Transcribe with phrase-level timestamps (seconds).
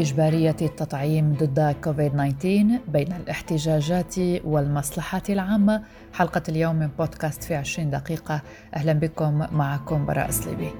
[0.00, 4.14] إجبارية التطعيم ضد كوفيد 19 بين الاحتجاجات
[4.44, 5.82] والمصلحة العامة.
[6.12, 8.42] حلقة اليوم من بودكاست في 20 دقيقة.
[8.76, 10.70] أهلا بكم معكم براء صليبي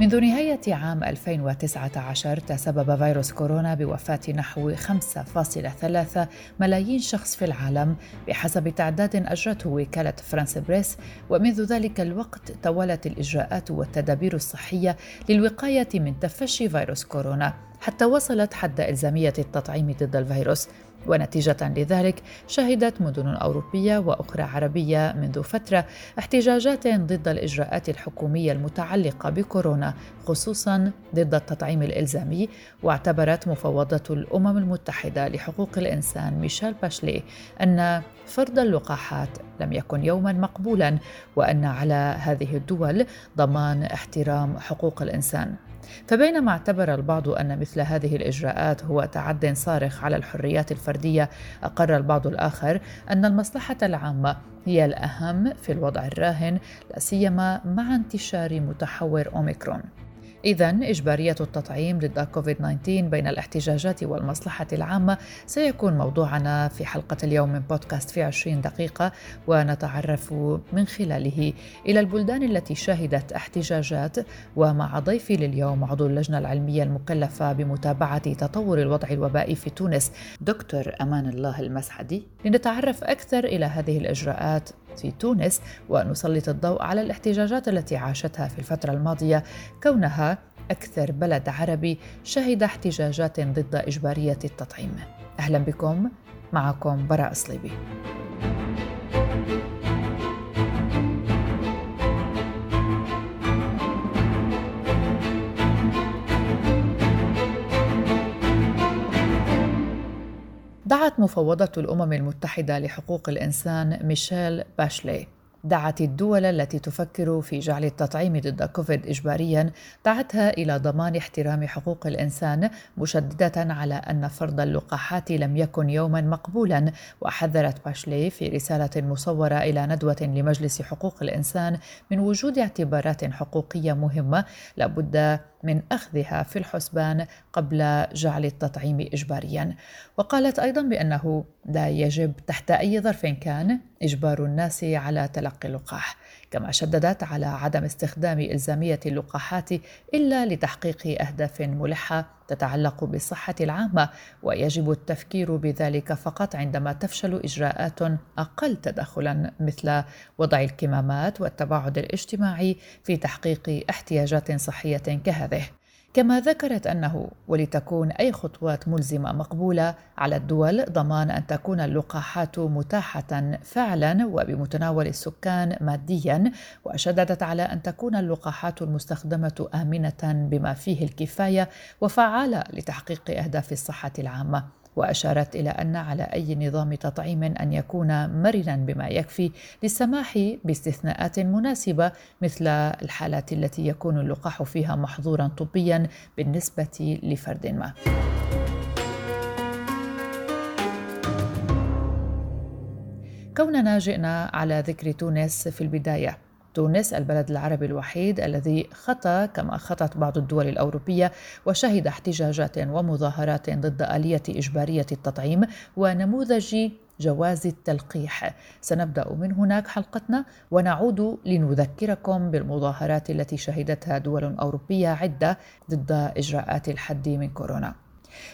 [0.00, 6.26] منذ نهاية عام 2019 تسبب فيروس كورونا بوفاة نحو 5.3
[6.60, 7.96] ملايين شخص في العالم
[8.28, 10.96] بحسب تعداد أجرته وكالة فرانس بريس
[11.30, 14.96] ومنذ ذلك الوقت توالت الإجراءات والتدابير الصحية
[15.28, 20.68] للوقاية من تفشي فيروس كورونا حتى وصلت حد إلزامية التطعيم ضد الفيروس.
[21.08, 25.84] ونتيجة لذلك شهدت مدن أوروبية وأخرى عربية منذ فترة
[26.18, 29.94] احتجاجات ضد الإجراءات الحكومية المتعلقة بكورونا
[30.26, 32.48] خصوصا ضد التطعيم الإلزامي
[32.82, 37.22] واعتبرت مفوضة الأمم المتحدة لحقوق الإنسان ميشيل باشلي
[37.62, 39.28] أن فرض اللقاحات
[39.60, 40.98] لم يكن يوما مقبولا
[41.36, 45.54] وأن على هذه الدول ضمان احترام حقوق الإنسان.
[46.06, 51.30] فبينما اعتبر البعض أن مثل هذه الإجراءات هو تعد صارخ على الحريات الفردية
[51.62, 56.58] أقر البعض الآخر أن المصلحة العامة هي الأهم في الوضع الراهن
[56.90, 59.82] لا سيما مع انتشار متحور أوميكرون.
[60.48, 65.18] إذا إجبارية التطعيم ضد كوفيد 19 بين الاحتجاجات والمصلحة العامة.
[65.46, 69.12] سيكون موضوعنا في حلقة اليوم من بودكاست في 20 دقيقة
[69.46, 70.32] ونتعرف
[70.72, 71.52] من خلاله
[71.86, 74.16] إلى البلدان التي شهدت احتجاجات.
[74.56, 81.28] ومع ضيفي لليوم عضو اللجنة العلمية المكلفة بمتابعة تطور الوضع الوبائي في تونس دكتور أمان
[81.28, 82.22] الله المسعدي.
[82.44, 88.92] لنتعرف أكثر إلى هذه الإجراءات في تونس ونسلط الضوء على الاحتجاجات التي عاشتها في الفترة
[88.92, 89.44] الماضية
[89.82, 90.38] كونها
[90.70, 94.96] أكثر بلد عربي شهد احتجاجات ضد إجبارية التطعيم.
[95.38, 96.10] أهلا بكم
[96.52, 97.72] معكم براء صليبي.
[110.88, 115.26] دعت مفوضة الأمم المتحدة لحقوق الإنسان ميشيل باشلي.
[115.68, 119.70] دعت الدول التي تفكر في جعل التطعيم ضد كوفيد اجباريا
[120.04, 126.92] دعتها إلى ضمان احترام حقوق الإنسان مشددة على أن فرض اللقاحات لم يكن يوما مقبولا
[127.20, 131.78] وحذرت باشلي في رسالة مصورة إلى ندوة لمجلس حقوق الإنسان
[132.10, 134.44] من وجود اعتبارات حقوقية مهمة
[134.76, 139.76] لابد من أخذها في الحسبان قبل جعل التطعيم اجباريا.
[140.16, 146.16] وقالت أيضا بأنه لا يجب تحت أي ظرف كان إجبار الناس على تلقي اللقاح
[146.50, 149.72] كما شددت على عدم استخدام إلزامية اللقاحات
[150.14, 154.08] إلا لتحقيق أهداف ملحة تتعلق بالصحة العامة
[154.42, 157.98] ويجب التفكير بذلك فقط عندما تفشل إجراءات
[158.38, 160.02] أقل تدخلا مثل
[160.38, 165.77] وضع الكمامات والتباعد الاجتماعي في تحقيق احتياجات صحية كهذه.
[166.14, 173.58] كما ذكرت أنه ولتكون أي خطوات ملزمة مقبولة على الدول ضمان أن تكون اللقاحات متاحة
[173.62, 176.52] فعلا وبمتناول السكان ماديا
[176.84, 181.68] وشددت على أن تكون اللقاحات المستخدمة آمنة بما فيه الكفاية
[182.00, 184.77] وفعالة لتحقيق أهداف الصحة العامة.
[184.98, 188.08] وأشارت إلى أن على أي نظام تطعيم أن يكون
[188.42, 189.50] مرنا بما يكفي
[189.82, 192.66] للسماح باستثناءات مناسبة مثل
[193.02, 197.92] الحالات التي يكون اللقاح فيها محظورا طبيا بالنسبة لفرد ما.
[203.56, 206.47] كوننا جئنا على ذكر تونس في البداية
[206.78, 211.32] تونس البلد العربي الوحيد الذي خطى كما خطت بعض الدول الأوروبية
[211.66, 215.60] وشهد احتجاجات ومظاهرات ضد آلية إجبارية التطعيم
[215.96, 216.90] ونموذج
[217.20, 218.54] جواز التلقيح.
[218.80, 225.58] سنبدأ من هناك حلقتنا ونعود لنذكركم بالمظاهرات التي شهدتها دول أوروبية عدة
[225.90, 228.07] ضد إجراءات الحد من كورونا.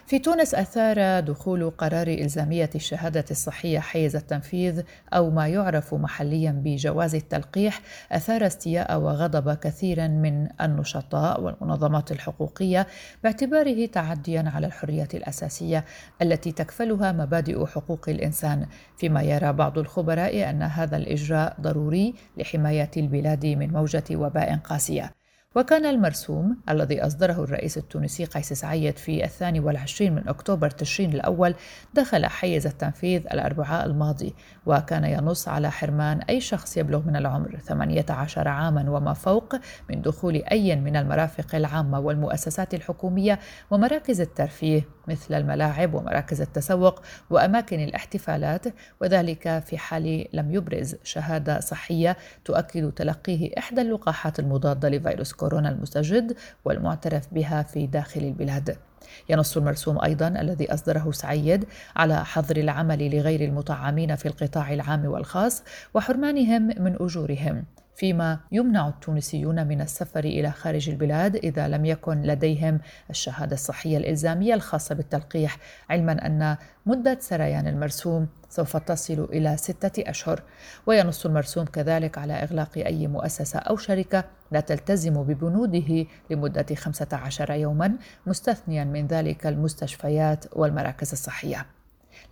[0.06, 4.82] في تونس أثار دخول قرار إلزامية الشهادة الصحية حيز التنفيذ
[5.12, 7.80] أو ما يعرف محليا بجواز التلقيح
[8.12, 12.86] أثار استياء وغضب كثير من النشطاء والمنظمات الحقوقية
[13.24, 15.84] باعتباره تعديا على الحريات الأساسية
[16.22, 18.66] التي تكفلها مبادئ حقوق الإنسان.
[18.96, 25.23] فيما يرى بعض الخبراء أن هذا الإجراء ضروري لحماية البلاد من موجة وباء قاسية.
[25.54, 31.54] وكان المرسوم الذي أصدره الرئيس التونسي قيس سعيد في الثاني والعشرين من أكتوبر تشرين الأول
[31.94, 34.34] دخل حيز التنفيذ الأربعاء الماضي
[34.66, 39.54] وكان ينص على حرمان أي شخص يبلغ من العمر 18 عاما وما فوق
[39.90, 43.38] من دخول أي من المرافق العامة والمؤسسات الحكومية
[43.70, 48.66] ومراكز الترفيه مثل الملاعب ومراكز التسوق وأماكن الاحتفالات
[49.00, 55.43] وذلك في حال لم يبرز شهادة صحية تؤكد تلقيه إحدى اللقاحات المضادة لفيروس كورونا.
[55.52, 58.76] المستجد والمعترف بها في داخل البلاد.
[59.28, 61.64] ينص المرسوم أيضا الذي أصدره سعيد
[61.96, 65.62] على حظر العمل لغير المطعمين في القطاع العام والخاص
[65.94, 67.64] وحرمانهم من أجورهم.
[67.94, 72.80] فيما يمنع التونسيون من السفر إلى خارج البلاد إذا لم يكن لديهم
[73.10, 75.58] الشهادة الصحية الإلزامية الخاصة بالتلقيح
[75.90, 76.56] علما أن
[76.86, 80.42] مدة سريان المرسوم سوف تصل إلى ستة أشهر.
[80.86, 87.96] وينص المرسوم كذلك على إغلاق أي مؤسسة أو شركة لا تلتزم ببنوده لمدة 15 يوما
[88.26, 91.66] مستثنيا من ذلك المستشفيات والمراكز الصحية.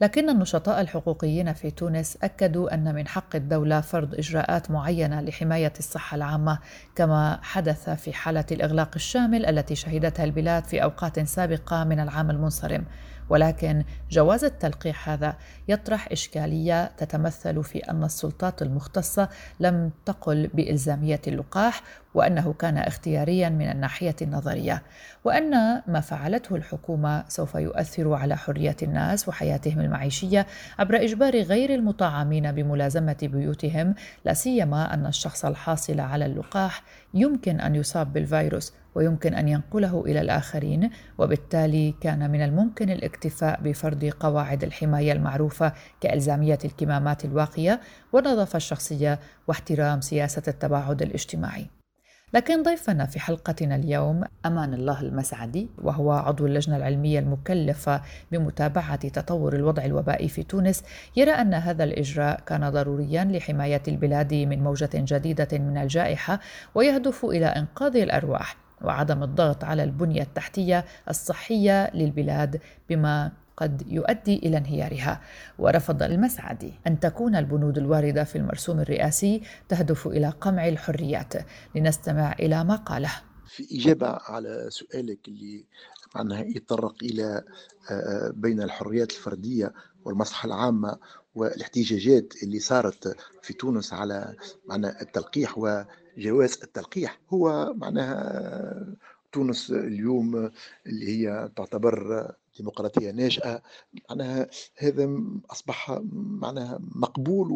[0.01, 6.15] لكن النشطاء الحقوقيين في تونس أكدوا أن من حق الدولة فرض إجراءات معينة لحماية الصحة
[6.15, 6.59] العامة
[6.95, 12.85] كما حدث في حالة الإغلاق الشامل التي شهدتها البلاد في أوقات سابقة من العام المنصرم.
[13.29, 15.37] ولكن جواز التلقيح هذا
[15.69, 19.29] يطرح إشكالية تتمثل في أن السلطات المختصة
[19.61, 21.83] لم تقل بإلزامية اللقاح
[22.15, 24.83] وأنه كان اختياريا من الناحية النظرية
[25.25, 25.51] وأن
[25.87, 30.47] ما فعلته الحكومة سوف يؤثر على حرية الناس وحياتهم المعيشية
[30.79, 33.95] عبر إجبار غير المطعمين بملازمة بيوتهم
[34.25, 36.83] لا سيما أن الشخص الحاصل على اللقاح
[37.15, 44.05] يمكن أن يصاب بالفيروس ويمكن أن ينقله إلى الآخرين وبالتالي كان من الممكن الاكتفاء بفرض
[44.05, 47.81] قواعد الحماية المعروفة كإلزامية الكمامات الواقية
[48.13, 49.19] والنظافه الشخصية
[49.49, 51.82] واحترام سياسة التباعد الاجتماعي.
[52.35, 58.03] لكن ضيفنا في حلقتنا اليوم أمان الله المسعدي وهو عضو اللجنة العلمية المكلفة
[58.33, 60.83] بمتابعة تطور الوضع الوبائي في تونس
[61.17, 66.41] يرى أن هذا الإجراء كان ضروريا لحماية البلاد من موجة جديدة من الجائحة
[66.75, 74.57] ويهدف إلى إنقاذ الأرواح وعدم الضغط على البنية التحتية الصحية للبلاد بما قد يؤدي إلى
[74.57, 75.21] انهيارها.
[75.59, 81.33] ورفض المسعدي أن تكون البنود الواردة في المرسوم الرئاسي تهدف إلى قمع الحريات.
[81.75, 83.13] لنستمع إلى ما قاله.
[83.47, 85.65] في إجابة على سؤالك اللي
[86.15, 87.43] معناها يتطرق إلى
[88.35, 89.73] بين الحريات الفردية
[90.05, 90.99] والمصلحة العامة
[91.35, 97.21] والاحتجاجات اللي صارت في تونس على معنى التلقيح وجواز التلقيح.
[97.31, 98.97] هو معناها
[99.33, 100.51] تونس اليوم
[100.87, 102.27] اللي هي تعتبر
[102.57, 103.63] ديمقراطية ناشئة
[104.11, 105.09] معناها هذا
[105.51, 107.49] أصبح معناها مقبول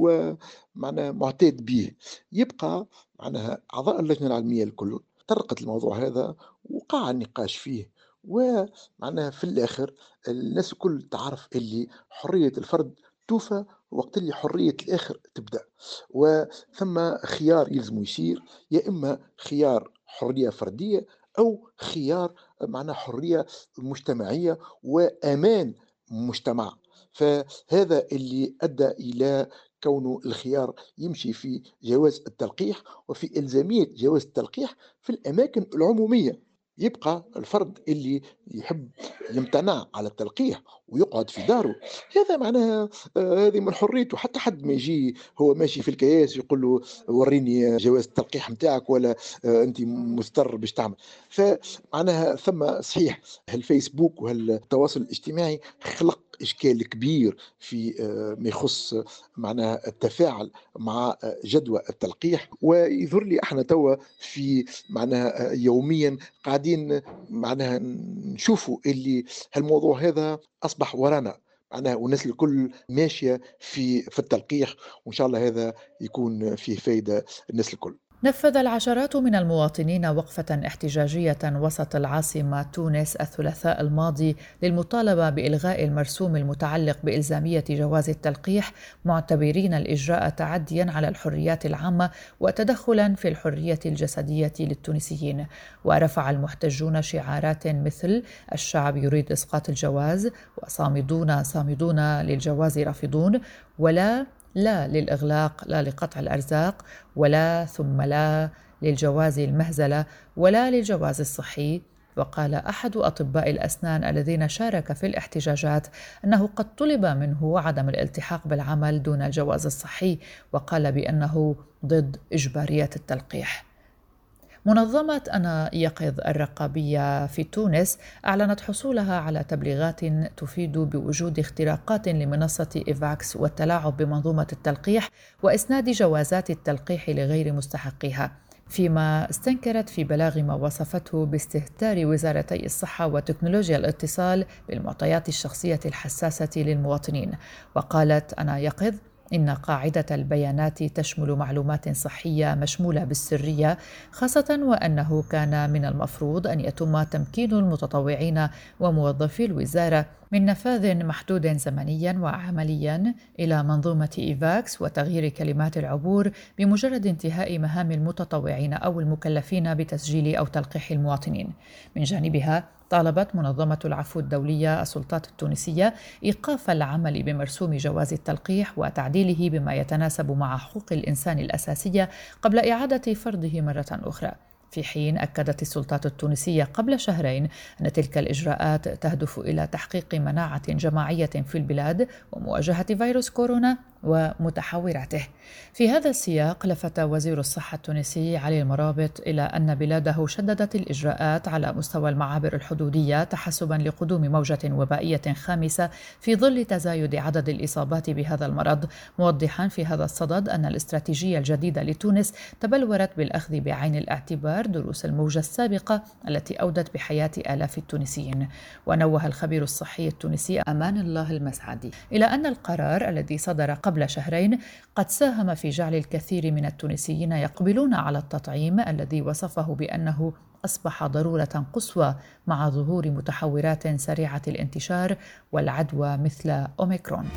[0.76, 1.90] ومعناها معتاد به.
[2.32, 2.86] يبقى
[3.20, 6.34] معناها أعضاء اللجنة العلمية الكل طرقت الموضوع هذا
[6.70, 7.90] وقع النقاش فيه.
[8.24, 9.94] ومعناها في الآخر
[10.28, 12.94] الناس الكل تعرف اللي حرية الفرد
[13.28, 15.64] توفى وقت اللي حرية الآخر تبدأ.
[16.10, 21.06] وثم خيار يلزم يصير يا إما خيار حرية فردية
[21.38, 23.46] أو خيار معناها حرية
[23.78, 25.74] مجتمعية وأمان
[26.10, 26.76] مجتمع.
[27.12, 29.48] فهذا اللي أدى إلى
[29.82, 36.45] كون الخيار يمشي في جواز التلقيح وفي إلزامية جواز التلقيح في الأماكن العمومية.
[36.78, 38.22] يبقى الفرد اللي
[38.54, 38.88] يحب
[39.34, 41.74] يمتنع على التلقيح ويقعد في داره.
[42.16, 44.16] هذا معناها آه، هذه من حريته.
[44.16, 49.16] حتى حد ما يجي هو ماشي في الكياس يقول له وريني جواز التلقيح نتاعك ولا
[49.44, 50.96] آه، أنت مضطر باش تعمل.
[51.28, 53.20] فمعناها ثم صحيح
[53.50, 58.94] هالفيسبوك وهالتواصل الاجتماعي خلق إشكال كبير في آه، ما يخص
[59.36, 62.50] معناها التفاعل مع آه، جدوى التلقيح.
[62.62, 67.00] ويظهر لي إحنا توا في معناها آه، يوميا قاعدين
[67.30, 69.24] معناها نشوفوا اللي
[69.54, 71.38] هالموضوع هذا أصبح ورانا.
[71.72, 74.74] معناها والناس الكل ماشية في في التلقيح
[75.04, 77.96] وإن شاء الله هذا يكون فيه فايدة الناس الكل.
[78.24, 86.98] نفذ العشرات من المواطنين وقفة احتجاجية وسط العاصمة تونس الثلاثاء الماضي للمطالبة بإلغاء المرسوم المتعلق
[87.04, 88.72] بإلزامية جواز التلقيح
[89.04, 95.46] معتبرين الإجراء تعديا على الحريات العامة وتدخلا في الحرية الجسدية للتونسيين.
[95.84, 100.30] ورفع المحتجون شعارات مثل الشعب يريد إسقاط الجواز
[100.62, 103.40] وصامدون صامدون للجواز رافضون
[103.78, 106.84] ولا لا للإغلاق لا لقطع الأرزاق
[107.16, 108.50] ولا ثم لا
[108.82, 111.82] للجواز المهزلة ولا للجواز الصحي.
[112.16, 115.86] وقال أحد أطباء الأسنان الذين شارك في الاحتجاجات
[116.24, 120.18] أنه قد طلب منه عدم الالتحاق بالعمل دون الجواز الصحي
[120.52, 123.64] وقال بأنه ضد إجبارية التلقيح.
[124.66, 130.00] منظمة أنا يقظ الرقابية في تونس أعلنت حصولها على تبليغات
[130.36, 135.08] تفيد بوجود اختراقات لمنصة إيفاكس والتلاعب بمنظومة التلقيح
[135.42, 138.32] وإسناد جوازات التلقيح لغير مستحقيها
[138.68, 147.32] فيما استنكرت في بلاغ ما وصفته باستهتار وزارتي الصحة وتكنولوجيا الاتصال بالمعطيات الشخصية الحساسة للمواطنين.
[147.74, 148.94] وقالت أنا يقظ
[149.32, 153.78] إن قاعدة البيانات تشمل معلومات صحية مشمولة بالسرية
[154.10, 158.48] خاصة وأنه كان من المفروض أن يتم تمكين المتطوعين
[158.80, 167.58] وموظفي الوزارة من نفاذ محدود زمنيا وعمليا إلى منظومة إيفاكس وتغيير كلمات العبور بمجرد انتهاء
[167.58, 171.52] مهام المتطوعين أو المكلفين بتسجيل أو تلقيح المواطنين.
[171.96, 179.74] من جانبها طالبت منظمة العفو الدولية السلطات التونسية إيقاف العمل بمرسوم جواز التلقيح وتعديله بما
[179.74, 182.10] يتناسب مع حقوق الإنسان الأساسية
[182.42, 184.32] قبل إعادة فرضه مرة أخرى.
[184.76, 187.48] في حين أكدت السلطات التونسية قبل شهرين
[187.80, 193.78] أن تلك الإجراءات تهدف إلى تحقيق مناعة جماعية في البلاد ومواجهة فيروس كورونا.
[194.02, 195.26] ومتحوراته.
[195.72, 201.72] في هذا السياق لفت وزير الصحة التونسي علي المرابط إلى أن بلاده شددت الإجراءات على
[201.72, 208.88] مستوى المعابر الحدودية تحسبا لقدوم موجة وبائية خامسة في ظل تزايد عدد الإصابات بهذا المرض،
[209.18, 216.02] موضحا في هذا الصدد أن الاستراتيجية الجديدة لتونس تبلورت بالأخذ بعين الاعتبار دروس الموجة السابقة
[216.28, 218.48] التي أودت بحياة آلاف التونسيين.
[218.86, 224.58] ونوه الخبير الصحي التونسي أمان الله المسعدي إلى أن القرار الذي صدر قبل شهرين
[224.96, 230.32] قد ساهم في جعل الكثير من التونسيين يقبلون على التطعيم الذي وصفه بأنه
[230.64, 232.14] أصبح ضرورة قصوى
[232.46, 235.16] مع ظهور متحورات سريعة الانتشار
[235.52, 237.28] والعدوى مثل أوميكرون.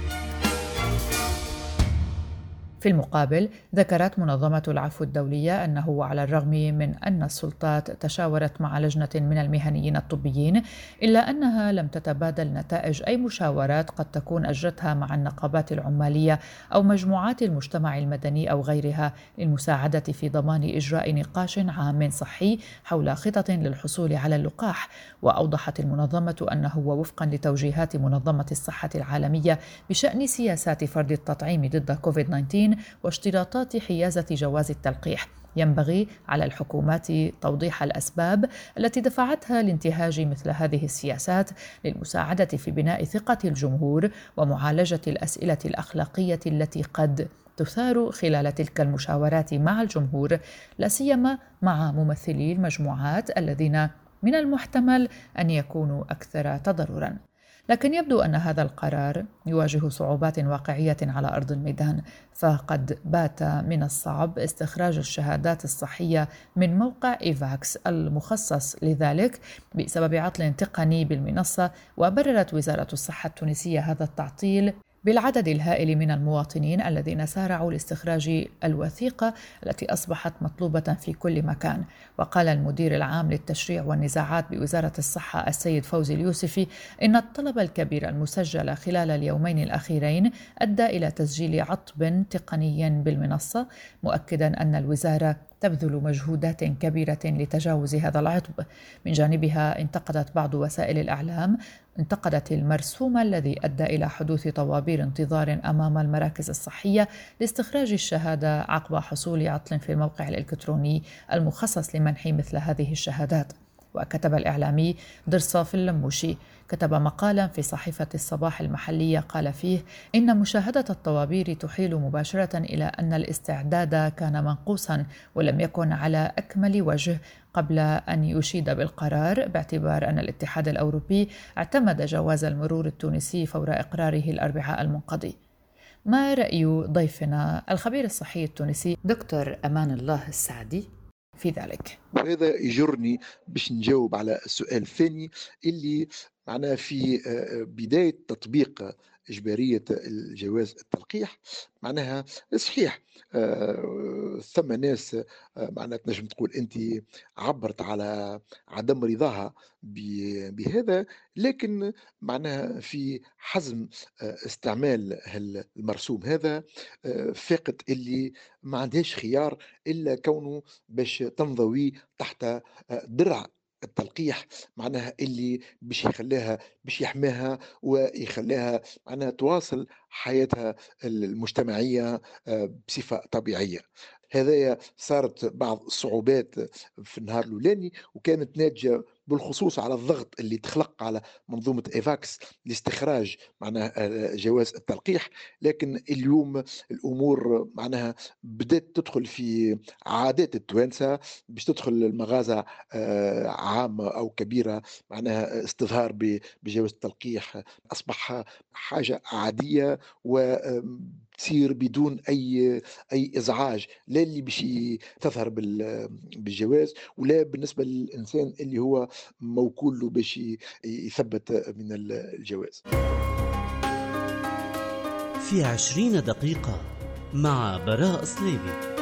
[2.80, 9.10] في المقابل ذكرت منظمة العفو الدولية أنه على الرغم من أن السلطات تشاورت مع لجنة
[9.16, 10.64] من المهنيين الطبيين
[11.04, 16.40] إلا أنها لم تتبادل نتائج أي مشاورات قد تكون أجرتها مع النقابات العمالية
[16.74, 23.52] أو مجموعات المجتمع المدني أو غيرها للمساعدة في ضمان إجراء نقاش عام صحي حول خطط
[23.52, 24.90] للحصول على اللقاح.
[25.22, 29.60] وأوضحت المنظمة أنه وفقا لتوجيهات منظمة الصحة العالمية
[29.90, 32.69] بشأن سياسات فرض التطعيم ضد كوفيد 19
[33.04, 35.28] واشتراطات حيازة جواز التلقيح.
[35.56, 37.08] ينبغي على الحكومات
[37.42, 38.46] توضيح الأسباب
[38.78, 41.50] التي دفعتها لانتهاج مثل هذه السياسات
[41.86, 49.82] للمساعدة في بناء ثقة الجمهور ومعالجة الأسئلة الأخلاقية التي قد تثار خلال تلك المشاورات مع
[49.82, 50.40] الجمهور
[50.78, 53.90] لا سيما مع ممثلي المجموعات الذين
[54.24, 55.10] من المحتمل
[55.40, 57.29] أن يكونوا أكثر تضررا.
[57.70, 62.02] لكن يبدو أن هذا القرار يواجه صعوبات واقعية على أرض الميدان
[62.34, 69.40] فقد بات من الصعب استخراج الشهادات الصحية من موقع إيفاكس المخصص لذلك
[69.76, 74.74] بسبب عطل تقني بالمنصة وبررت وزارة الصحة التونسية هذا التعطيل.
[75.04, 79.34] بالعدد الهائل من المواطنين الذين سارعوا لاستخراج الوثيقة
[79.66, 81.84] التي أصبحت مطلوبة في كل مكان.
[82.18, 86.68] وقال المدير العام للتشريع والنزاعات بوزارة الصحة السيد فوزي اليوسفي
[87.04, 93.68] إن الطلب الكبير المسجل خلال اليومين الأخيرين أدى إلى تسجيل عطب تقني بالمنصة
[94.04, 98.54] مؤكدا أن الوزارة تبذل مجهودات كبيرة لتجاوز هذا العطب.
[99.06, 101.58] من جانبها انتقدت بعض وسائل الإعلام
[102.00, 107.08] انتقدت المرسوم الذي أدى إلى حدوث طوابير انتظار أمام المراكز الصحية
[107.40, 113.54] لاستخراج الشهادة عقب حصول عطل في الموقع الإلكتروني المخصص لمنح مثل هذه الشهادات.
[113.94, 114.96] وكتب الإعلامي
[115.28, 116.38] درصاف اللموشي.
[116.70, 119.80] كتب مقالا في صحيفة الصباح المحلية قال فيه
[120.16, 125.06] إن مشاهدة الطوابير تحيل مباشرة إلى أن الاستعداد كان منقوصا
[125.36, 127.20] ولم يكن على أكمل وجه.
[127.54, 134.82] قبل أن يشيد بالقرار باعتبار أن الاتحاد الأوروبي اعتمد جواز المرور التونسي فور إقراره الأربعاء
[134.82, 135.38] المنقضي.
[136.06, 140.99] ما رأي ضيفنا الخبير الصحي التونسي دكتور أمان الله السعدي؟
[141.40, 142.00] في ذلك.
[142.14, 145.32] وهذا يجرني باش نجاوب على السؤال الثاني
[145.66, 146.08] اللي
[146.48, 148.96] معناها في آه، بداية تطبيق
[149.30, 151.40] إجبارية الجواز التلقيح
[151.82, 153.02] معناها صحيح
[153.34, 155.16] آه، ثم ناس
[155.58, 156.74] آه، معناها تنجم تقول أنت
[157.38, 159.54] عبرت على عدم رضاها
[160.52, 161.06] بهذا
[161.36, 163.88] لكن معناها في حزم
[164.22, 165.20] استعمال
[165.78, 166.64] المرسوم هذا
[167.34, 168.34] فاقت اللي
[168.64, 169.58] ما عندهاش خيار
[169.88, 172.46] إلا كونه باش تنضوي تحت
[173.08, 173.48] درع
[173.84, 174.46] التلقيح
[174.78, 183.80] معناها اللي باش يخليها باش يحميها ويخليها معناها تواصل حياتها المجتمعية آه، بصفة طبيعية.
[184.32, 186.56] هذايا صارت بعض الصعوبات
[187.04, 193.94] في النهار الأولاني وكانت ناتجة بالخصوص على الضغط اللي تخلق على منظومة إيفاكس لاستخراج معناها
[193.98, 195.30] آه، جواز التلقيح.
[195.62, 201.20] لكن اليوم الأمور معناها بدأت تدخل في عادات التوانسة
[201.50, 206.12] باش تدخل المغازة آه، عامة أو كبيرة معناها استظهار
[206.64, 208.44] بجواز التلقيح أصبح
[208.74, 210.56] حاجة عادية و
[211.40, 212.82] تصير بدون أي
[213.14, 214.66] أي إزعاج لا اللي باش
[215.22, 219.08] تظهر بالجواز ولا بالنسبة للإنسان اللي هو
[219.42, 220.40] موكول له باش
[220.86, 222.84] يثبت من الجواز.
[225.50, 226.82] في عشرين دقيقة
[227.34, 228.99] مع براء صليبي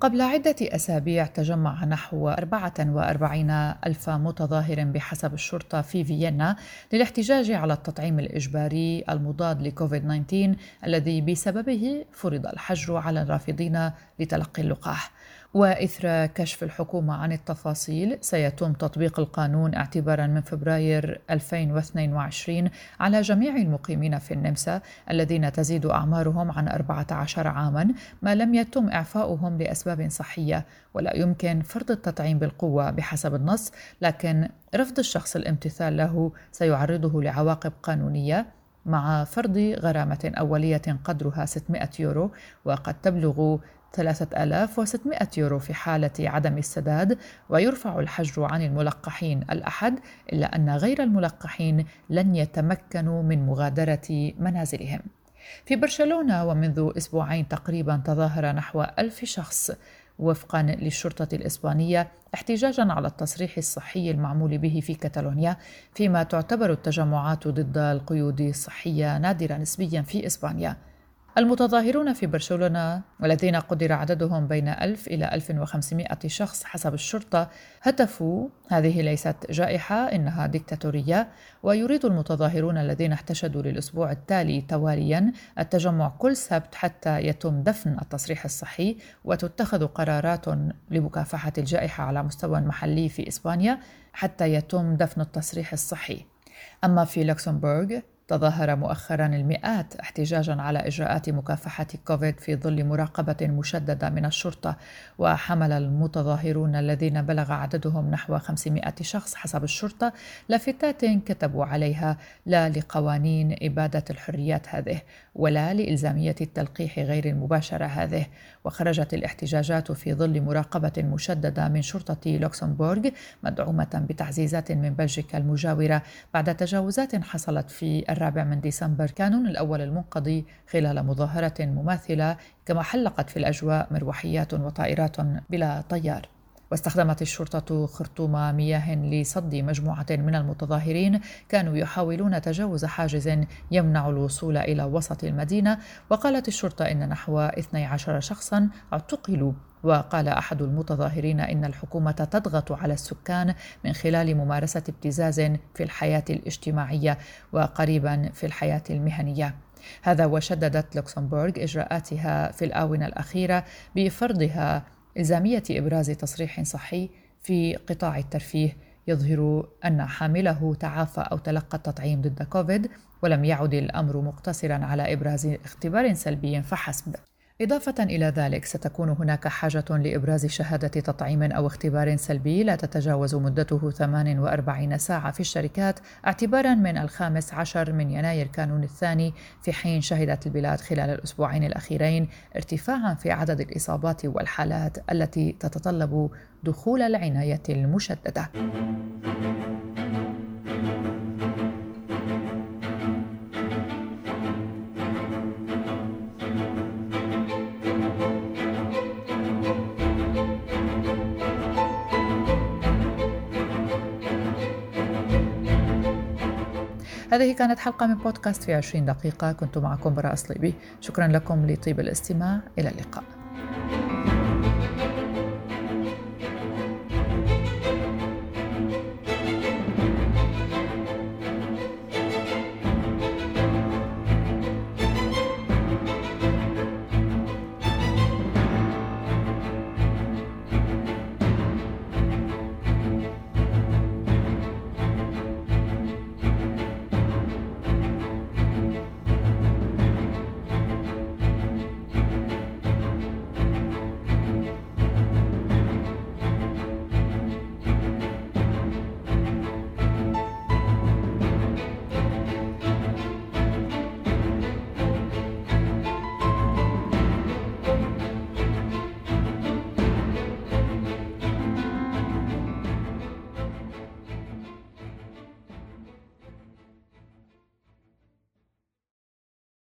[0.00, 3.50] قبل عدة أسابيع تجمع نحو 44
[3.86, 6.56] ألف متظاهر بحسب الشرطة في فيينا
[6.92, 15.10] للاحتجاج على التطعيم الإجباري المضاد لكوفيد 19 الذي بسببه فرض الحجر على الرافضين لتلقي اللقاح.
[15.54, 24.18] وإثر كشف الحكومة عن التفاصيل سيتم تطبيق القانون اعتبارا من فبراير 2022 على جميع المقيمين
[24.18, 27.88] في النمسا الذين تزيد أعمارهم عن 14 عاما
[28.22, 30.66] ما لم يتم إعفاؤهم لاسباب صحية.
[30.94, 38.46] ولا يمكن فرض التطعيم بالقوة بحسب النص لكن رفض الشخص الامتثال له سيعرضه لعواقب قانونية
[38.86, 42.30] مع فرض غرامة أولية قدرها 600 يورو
[42.64, 43.58] وقد تبلغ
[43.92, 47.18] 3600 يورو في حالة عدم السداد
[47.48, 49.98] ويرفع الحجر عن الملقحين الأحد
[50.32, 55.00] إلا أن غير الملقحين لن يتمكنوا من مغادرة منازلهم.
[55.66, 59.70] في برشلونة ومنذ أسبوعين تقريبا تظاهر نحو ألف شخص
[60.18, 65.56] وفقا للشرطة الإسبانية احتجاجا على التصريح الصحي المعمول به في كتالونيا
[65.94, 70.76] فيما تعتبر التجمعات ضد القيود الصحية نادرة نسبيا في إسبانيا.
[71.38, 77.50] المتظاهرون في برشلونة والذين قدر عددهم بين 1000 إلى 1500 شخص حسب الشرطة
[77.82, 78.48] هتفوا.
[78.68, 81.28] هذه ليست جائحة إنها ديكتاتورية
[81.62, 88.96] ويريد المتظاهرون الذين احتشدوا للأسبوع التالي تواليا التجمع كل سبت حتى يتم دفن التصريح الصحي
[89.24, 90.46] وتتخذ قرارات
[90.90, 93.78] لمكافحة الجائحة على مستوى محلي في إسبانيا
[94.12, 96.24] حتى يتم دفن التصريح الصحي.
[96.84, 104.10] أما في لوكسمبورغ تظاهر مؤخرا المئات احتجاجا على إجراءات مكافحة كوفيد في ظل مراقبة مشددة
[104.10, 104.76] من الشرطة
[105.18, 110.12] وحمل المتظاهرون الذين بلغ عددهم نحو 500 شخص حسب الشرطة
[110.48, 115.00] لافتات كتبوا عليها لا لقوانين إبادة الحريات هذه.
[115.38, 118.26] ولا لإلزامية التلقيح غير المباشرة هذه.
[118.64, 123.08] وخرجت الاحتجاجات في ظل مراقبة مشددة من شرطة لوكسمبورغ
[123.42, 126.02] مدعومة بتعزيزات من بلجيكا المجاورة.
[126.34, 133.30] بعد تجاوزات حصلت في الرابع من ديسمبر كانون الأول المنقضي خلال مظاهرة مماثلة كما حلقت
[133.30, 135.16] في الأجواء مروحيات وطائرات
[135.50, 136.37] بلا طيار.
[136.70, 143.38] واستخدمت الشرطة خرطوم مياه لصد مجموعة من المتظاهرين كانوا يحاولون تجاوز حاجز
[143.70, 145.78] يمنع الوصول إلى وسط المدينة.
[146.10, 149.52] وقالت الشرطة إن نحو 12 شخصا اعتقلوا.
[149.82, 153.54] وقال أحد المتظاهرين إن الحكومة تضغط على السكان
[153.84, 155.40] من خلال ممارسة ابتزاز
[155.74, 157.18] في الحياة الاجتماعية
[157.52, 159.54] وقريبا في الحياة المهنية.
[160.02, 163.64] هذا وشددت لوكسمبورغ إجراءاتها في الآونة الأخيرة
[163.96, 164.82] بفرضها
[165.18, 167.10] الزاميه إبراز تصريح صحي
[167.42, 168.76] في قطاع الترفيه
[169.08, 172.90] يظهر أن حامله تعافى أو تلقى التطعيم ضد كوفيد
[173.22, 177.14] ولم يعد الأمر مقتصرا على إبراز اختبار سلبي فحسب.
[177.60, 183.90] إضافة إلى ذلك ستكون هناك حاجة لإبراز شهادة تطعيم أو اختبار سلبي لا تتجاوز مدته
[183.90, 190.46] 48 ساعة في الشركات اعتبارا من الخامس عشر من يناير كانون الثاني في حين شهدت
[190.46, 196.30] البلاد خلال الأسبوعين الأخيرين ارتفاعا في عدد الإصابات والحالات التي تتطلب
[196.64, 198.50] دخول العناية المشددة.
[217.38, 219.52] هذه كانت حلقة من بودكاست في 20 دقيقة.
[219.52, 222.60] كنت معكم براء صليبي شكرا لكم لطيب الاستماع.
[222.78, 223.24] إلى اللقاء.